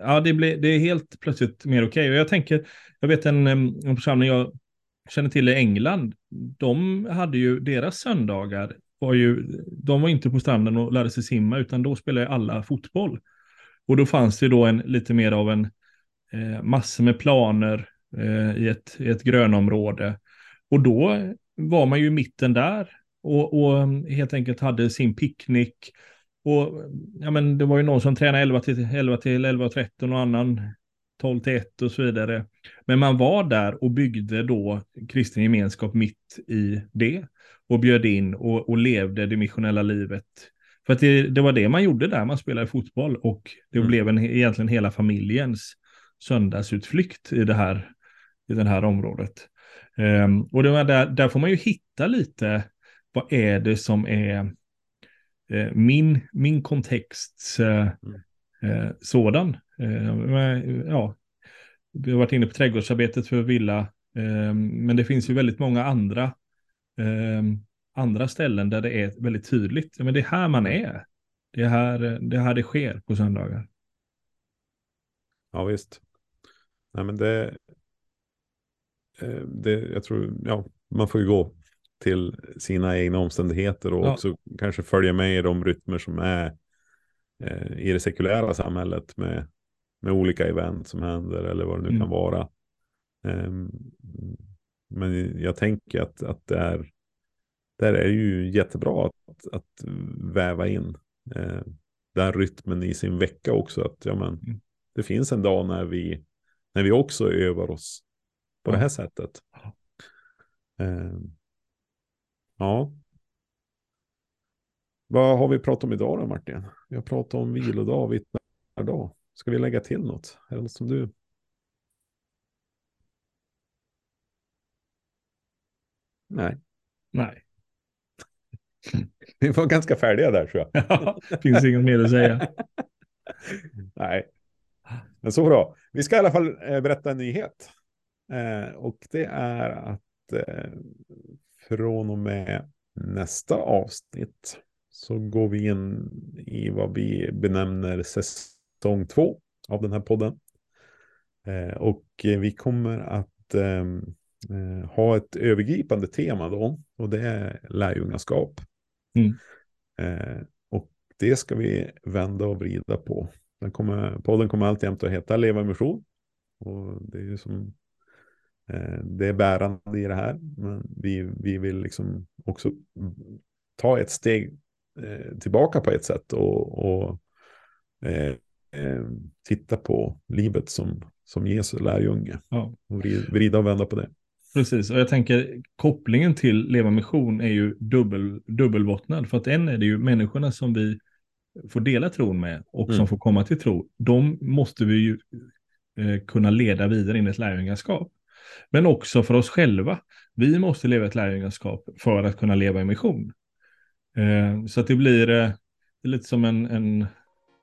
ja, 0.00 0.20
det, 0.20 0.32
blir, 0.32 0.56
det 0.56 0.68
är 0.68 0.78
helt 0.78 1.20
plötsligt 1.20 1.64
mer 1.64 1.84
okej. 1.84 2.10
Och 2.10 2.16
jag 2.16 2.28
tänker, 2.28 2.66
jag 3.00 3.08
vet 3.08 3.26
en, 3.26 3.46
en 3.46 3.96
församling 3.96 4.28
jag 4.28 4.52
känner 5.10 5.30
till 5.30 5.48
i 5.48 5.54
England. 5.54 6.14
De 6.58 7.04
hade 7.10 7.38
ju, 7.38 7.60
deras 7.60 7.98
söndagar 7.98 8.76
var 8.98 9.14
ju, 9.14 9.42
de 9.66 10.02
var 10.02 10.08
inte 10.08 10.30
på 10.30 10.40
stranden 10.40 10.76
och 10.76 10.92
lärde 10.92 11.10
sig 11.10 11.22
simma, 11.22 11.58
utan 11.58 11.82
då 11.82 11.96
spelade 11.96 12.28
alla 12.28 12.62
fotboll. 12.62 13.20
Och 13.86 13.96
då 13.96 14.06
fanns 14.06 14.38
det 14.38 14.48
då 14.48 14.64
en 14.64 14.78
lite 14.78 15.14
mer 15.14 15.32
av 15.32 15.50
en 15.50 15.64
eh, 16.32 16.62
massor 16.62 17.04
med 17.04 17.18
planer 17.18 17.88
eh, 18.16 18.56
i, 18.56 18.68
ett, 18.68 18.96
i 18.98 19.08
ett 19.08 19.22
grönområde. 19.22 20.18
Och 20.70 20.80
då 20.80 21.16
var 21.56 21.86
man 21.86 22.00
ju 22.00 22.06
i 22.06 22.10
mitten 22.10 22.52
där 22.52 22.88
och, 23.22 23.62
och 23.62 23.88
helt 24.08 24.34
enkelt 24.34 24.60
hade 24.60 24.90
sin 24.90 25.14
picknick. 25.14 25.76
Och 26.44 26.90
ja, 27.20 27.30
men 27.30 27.58
det 27.58 27.64
var 27.64 27.76
ju 27.76 27.82
någon 27.82 28.00
som 28.00 28.16
tränade 28.16 28.42
11 28.42 28.60
till 28.60 28.88
11 28.94 29.16
till 29.16 29.44
11 29.44 29.64
och 29.64 29.72
13 29.72 30.12
och 30.12 30.18
annan 30.18 30.60
12 31.20 31.40
till 31.40 31.56
1 31.56 31.82
och 31.82 31.92
så 31.92 32.02
vidare. 32.02 32.46
Men 32.86 32.98
man 32.98 33.16
var 33.16 33.44
där 33.44 33.84
och 33.84 33.90
byggde 33.90 34.42
då 34.42 34.82
kristen 35.08 35.42
gemenskap 35.42 35.94
mitt 35.94 36.38
i 36.48 36.80
det 36.92 37.24
och 37.68 37.80
bjöd 37.80 38.04
in 38.04 38.34
och, 38.34 38.68
och 38.68 38.78
levde 38.78 39.26
det 39.26 39.36
missionella 39.36 39.82
livet. 39.82 40.24
För 40.86 40.92
att 40.92 41.00
det, 41.00 41.22
det 41.22 41.40
var 41.40 41.52
det 41.52 41.68
man 41.68 41.82
gjorde 41.82 42.06
där, 42.06 42.24
man 42.24 42.38
spelade 42.38 42.66
fotboll 42.66 43.16
och 43.16 43.50
det 43.72 43.78
Mm. 43.78 43.88
blev 43.88 44.08
en, 44.08 44.18
egentligen 44.18 44.68
hela 44.68 44.90
familjens 44.90 45.72
söndagsutflykt 46.22 47.32
i 47.32 47.44
det 47.44 47.54
här, 47.54 47.90
i 48.48 48.54
det 48.54 48.68
här 48.68 48.84
området. 48.84 49.32
Ehm, 49.98 50.42
och 50.42 50.62
det 50.62 50.70
var 50.70 50.84
där, 50.84 51.06
där 51.06 51.28
får 51.28 51.40
man 51.40 51.50
ju 51.50 51.56
hitta 51.56 52.06
lite, 52.06 52.64
vad 53.12 53.32
är 53.32 53.60
det 53.60 53.76
som 53.76 54.06
är 54.06 54.52
min, 55.72 56.20
min 56.32 56.62
kontext 56.62 57.56
eh, 57.60 57.86
eh, 58.70 58.90
sådan. 59.00 59.56
Eh, 59.78 60.14
men, 60.16 60.86
ja, 60.86 61.16
vi 61.92 62.10
har 62.10 62.18
varit 62.18 62.32
inne 62.32 62.46
på 62.46 62.52
trädgårdsarbetet 62.52 63.26
för 63.26 63.42
villa, 63.42 63.78
eh, 64.16 64.54
men 64.54 64.96
det 64.96 65.04
finns 65.04 65.30
ju 65.30 65.34
väldigt 65.34 65.58
många 65.58 65.84
andra, 65.84 66.24
eh, 66.98 67.42
andra 67.94 68.28
ställen 68.28 68.70
där 68.70 68.80
det 68.80 68.90
är 68.90 69.22
väldigt 69.22 69.50
tydligt. 69.50 69.98
Men 69.98 70.14
det 70.14 70.20
är 70.20 70.24
här 70.24 70.48
man 70.48 70.66
är. 70.66 71.04
Det 71.52 71.62
är 71.62 71.68
här 71.68 71.98
det, 71.98 72.36
är 72.36 72.40
här 72.40 72.54
det 72.54 72.62
sker 72.62 73.00
på 73.06 73.16
söndagar. 73.16 73.68
ja 75.52 75.64
visst. 75.64 76.00
Nej 76.94 77.04
men 77.04 77.16
det, 77.16 77.56
eh, 79.20 79.40
det, 79.46 79.70
jag 79.70 80.02
tror, 80.04 80.36
ja, 80.44 80.64
man 80.88 81.08
får 81.08 81.20
ju 81.20 81.26
gå 81.26 81.54
till 82.00 82.36
sina 82.58 82.98
egna 82.98 83.18
omständigheter 83.18 83.92
och 83.94 84.06
Ja. 84.06 84.12
också 84.12 84.36
kanske 84.58 84.82
följa 84.82 85.12
med 85.12 85.38
i 85.38 85.42
de 85.42 85.64
rytmer 85.64 85.98
som 85.98 86.18
är 86.18 86.56
eh, 87.44 87.78
i 87.78 87.92
det 87.92 88.00
sekulära 88.00 88.54
samhället 88.54 89.16
med, 89.16 89.46
med 90.02 90.12
olika 90.12 90.46
event 90.48 90.88
som 90.88 91.02
händer 91.02 91.42
eller 91.44 91.64
vad 91.64 91.78
det 91.78 91.82
nu 91.82 91.88
Mm. 91.88 92.00
kan 92.00 92.08
vara. 92.10 92.48
Ehm, 93.24 93.70
men 94.90 95.40
jag 95.40 95.56
tänker 95.56 96.00
att, 96.00 96.22
att 96.22 96.46
det 96.46 96.58
är, 96.58 96.90
där 97.78 97.94
är 97.94 98.04
det 98.04 98.14
ju 98.14 98.50
jättebra 98.50 99.06
att, 99.06 99.46
att 99.52 99.84
väva 100.34 100.68
in 100.68 100.96
eh, 101.36 101.62
den 102.14 102.32
rytmen 102.32 102.82
i 102.82 102.94
sin 102.94 103.18
vecka 103.18 103.52
också. 103.52 103.82
Att, 103.82 104.04
ja, 104.04 104.14
men, 104.14 104.28
Mm. 104.46 104.60
Det 104.94 105.02
finns 105.02 105.32
en 105.32 105.42
dag 105.42 105.66
när 105.66 105.84
vi, 105.84 106.24
när 106.74 106.82
vi 106.82 106.90
också 106.90 107.32
övar 107.32 107.70
oss 107.70 108.02
på 108.64 108.70
Ja. 108.70 108.72
det 108.74 108.78
här 108.80 108.88
sättet. 108.88 109.30
Ja. 109.52 109.76
Ja. 112.60 112.92
Vad 115.06 115.38
har 115.38 115.48
vi 115.48 115.58
pratat 115.58 115.84
om 115.84 115.92
idag 115.92 116.18
då 116.18 116.26
Martin? 116.26 116.62
Vi 116.88 116.96
har 116.96 117.02
pratat 117.02 117.34
om 117.34 117.52
vilodag, 117.52 118.08
vittnardag. 118.08 119.14
Ska 119.34 119.50
vi 119.50 119.58
lägga 119.58 119.80
till 119.80 120.00
något? 120.00 120.38
Är 120.50 120.56
det 120.56 120.62
något 120.62 120.72
som 120.72 120.88
du? 120.88 121.08
Nej, 126.28 126.58
Nej, 127.10 127.44
vi 129.38 129.48
var 129.48 129.66
ganska 129.66 129.96
färdiga 129.96 130.30
där 130.30 130.46
tror 130.46 130.70
jag. 130.72 131.42
finns 131.42 131.64
inget 131.64 131.84
mer 131.84 132.04
att 132.04 132.10
säga. 132.10 132.48
Nej, 133.94 134.30
men 135.20 135.32
så 135.32 135.44
bra. 135.44 135.74
Vi 135.92 136.02
ska 136.02 136.16
i 136.16 136.18
alla 136.18 136.32
fall 136.32 136.62
eh, 136.62 136.80
berätta 136.80 137.10
en 137.10 137.18
nyhet. 137.18 137.70
Eh, 138.32 138.74
och 138.74 139.06
det 139.10 139.24
är 139.24 139.70
att 139.70 140.32
eh, 140.32 140.70
från 141.70 142.10
och 142.10 142.18
med 142.18 142.72
nästa 142.94 143.54
avsnitt 143.54 144.60
så 144.88 145.18
går 145.18 145.48
vi 145.48 145.66
in 145.66 146.10
i 146.46 146.70
vad 146.70 146.94
vi 146.94 147.30
benämner 147.32 148.02
säsong 148.02 149.06
två 149.08 149.40
av 149.68 149.82
den 149.82 149.92
här 149.92 150.00
podden. 150.00 150.40
Eh, 151.46 151.76
och 151.76 152.04
vi 152.22 152.52
kommer 152.52 152.98
att 152.98 153.54
eh, 153.54 153.84
eh, 154.50 154.90
ha 154.90 155.16
ett 155.16 155.36
övergripande 155.36 156.06
tema 156.06 156.48
då 156.48 156.80
och 156.96 157.10
det 157.10 157.20
är 157.20 157.60
lärjungaskap. 157.68 158.60
Mm. 159.14 159.34
Eh, 160.00 160.42
och 160.70 160.90
det 161.16 161.36
ska 161.36 161.54
vi 161.54 161.90
vända 162.02 162.46
och 162.46 162.58
vrida 162.58 162.96
på. 162.96 163.28
Den 163.60 163.70
kommer, 163.70 164.18
podden 164.18 164.48
kommer 164.48 164.66
alltjämt 164.66 165.02
att 165.02 165.12
heta 165.12 165.36
Leva 165.36 165.64
Mission. 165.64 166.04
Och 166.60 167.02
det 167.02 167.18
är 167.18 167.22
ju 167.22 167.38
som 167.38 167.74
det 169.02 169.26
är 169.26 169.32
bärande 169.32 169.98
i 170.00 170.04
det 170.04 170.14
här. 170.14 170.38
Men 170.56 170.82
vi, 170.96 171.30
vi 171.36 171.58
vill 171.58 171.78
liksom 171.78 172.26
också 172.44 172.72
ta 173.76 174.00
ett 174.00 174.10
steg 174.10 174.58
eh, 175.00 175.38
tillbaka 175.38 175.80
på 175.80 175.90
ett 175.90 176.04
sätt 176.04 176.32
och, 176.32 176.84
och 176.84 177.18
eh, 178.04 178.34
eh, 178.72 179.04
titta 179.48 179.76
på 179.76 180.20
livet 180.28 180.68
som, 180.68 181.04
som 181.24 181.46
Jesu 181.46 181.78
lärjunge. 181.78 182.38
Ja. 182.48 182.74
Och 182.88 183.02
vrida 183.28 183.58
och 183.58 183.66
vända 183.66 183.86
på 183.86 183.96
det. 183.96 184.08
Precis, 184.54 184.90
och 184.90 185.00
jag 185.00 185.08
tänker 185.08 185.62
kopplingen 185.76 186.34
till 186.34 186.68
Leva 186.68 186.90
Mission 186.90 187.40
är 187.40 187.48
ju 187.48 187.74
dubbel, 187.80 188.40
dubbelbottnad. 188.46 189.28
För 189.28 189.36
att 189.36 189.46
en 189.46 189.68
är 189.68 189.78
det 189.78 189.86
ju 189.86 189.98
människorna 189.98 190.52
som 190.52 190.74
vi 190.74 190.98
får 191.68 191.80
dela 191.80 192.10
tron 192.10 192.40
med 192.40 192.62
och 192.66 192.88
Mm. 192.88 192.96
som 192.96 193.06
får 193.06 193.18
komma 193.18 193.44
till 193.44 193.58
tro. 193.60 193.88
De 193.98 194.38
måste 194.40 194.84
vi 194.84 194.94
ju 194.94 195.18
eh, 195.96 196.24
kunna 196.26 196.50
leda 196.50 196.88
vidare 196.88 197.18
in 197.18 197.26
i 197.26 197.30
ett 197.30 197.38
lärjungaskap. 197.38 198.12
Men 198.70 198.86
också 198.86 199.22
för 199.22 199.34
oss 199.34 199.48
själva. 199.50 199.98
Vi 200.34 200.58
måste 200.58 200.88
leva 200.88 201.06
ett 201.06 201.14
lärjungaskap 201.14 201.84
för 202.00 202.24
att 202.24 202.36
kunna 202.38 202.54
leva 202.54 202.80
i 202.80 202.84
mission. 202.84 203.32
Eh, 204.16 204.66
så 204.66 204.80
att 204.80 204.86
det 204.86 204.96
blir 204.96 205.30
eh, 205.30 205.50
det 206.02 206.08
lite 206.08 206.24
som 206.28 206.44
en, 206.44 206.66
en, 206.66 207.06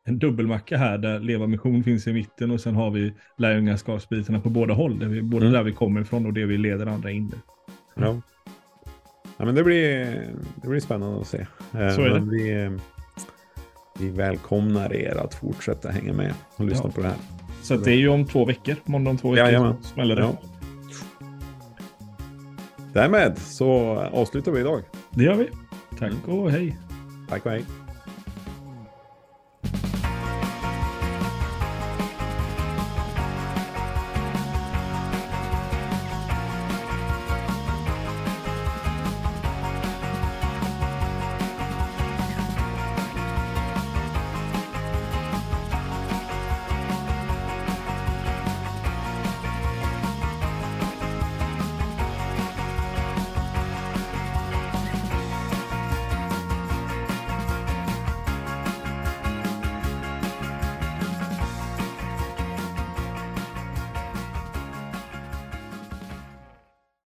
en 0.05 0.19
dubbelmacka 0.19 0.77
här 0.77 0.97
där 0.97 1.19
leva 1.19 1.47
mission 1.47 1.83
finns 1.83 2.07
i 2.07 2.13
mitten 2.13 2.51
och 2.51 2.61
sen 2.61 2.75
har 2.75 2.91
vi 2.91 3.13
lärjungaskapsbitarna 3.37 4.39
på 4.41 4.49
båda 4.49 4.73
håll. 4.73 4.99
Där 4.99 5.07
vi, 5.07 5.21
både 5.21 5.45
Mm. 5.45 5.53
där 5.53 5.63
vi 5.63 5.71
kommer 5.71 6.01
ifrån 6.01 6.25
och 6.25 6.33
det 6.33 6.45
vi 6.45 6.57
leder 6.57 6.85
andra 6.85 7.11
in 7.11 7.27
i. 7.27 7.37
Ja. 7.95 8.21
ja 9.37 9.45
men 9.45 9.55
det 9.55 9.63
blir, 9.63 10.05
det 10.61 10.67
blir 10.67 10.79
spännande 10.79 11.21
att 11.21 11.27
se. 11.27 11.37
Eh, 11.73 11.89
Så 11.89 12.01
är 12.01 12.09
men 12.09 12.29
Vi, 12.29 12.63
eh, 12.63 12.71
vi 13.99 14.09
välkomnar 14.09 14.93
er 14.93 15.15
att 15.15 15.33
fortsätta 15.35 15.89
hänga 15.89 16.13
med 16.13 16.33
och 16.55 16.65
lyssna 16.65 16.85
Ja. 16.85 16.91
på 16.91 17.01
det 17.01 17.07
här. 17.07 17.17
Så 17.61 17.75
det 17.77 17.91
är 17.91 17.95
ju 17.97 18.07
om 18.09 18.25
två 18.25 18.45
veckor, 18.45 18.75
måndag 18.85 19.11
om 19.11 19.17
två 19.17 19.31
veckor, 19.31 19.75
så 19.81 19.83
smäller 19.89 20.15
det. 20.15 20.21
Ja. 20.21 20.37
Därmed 22.97 23.37
så 23.37 23.69
avslutar 24.13 24.51
vi 24.51 24.59
idag. 24.59 24.83
Det 25.09 25.23
gör 25.23 25.35
vi. 25.35 25.49
Tack 25.99 26.13
och 26.27 26.51
hej. 26.51 26.77
Tack 27.29 27.45
och 27.45 27.51
hej. 27.51 27.65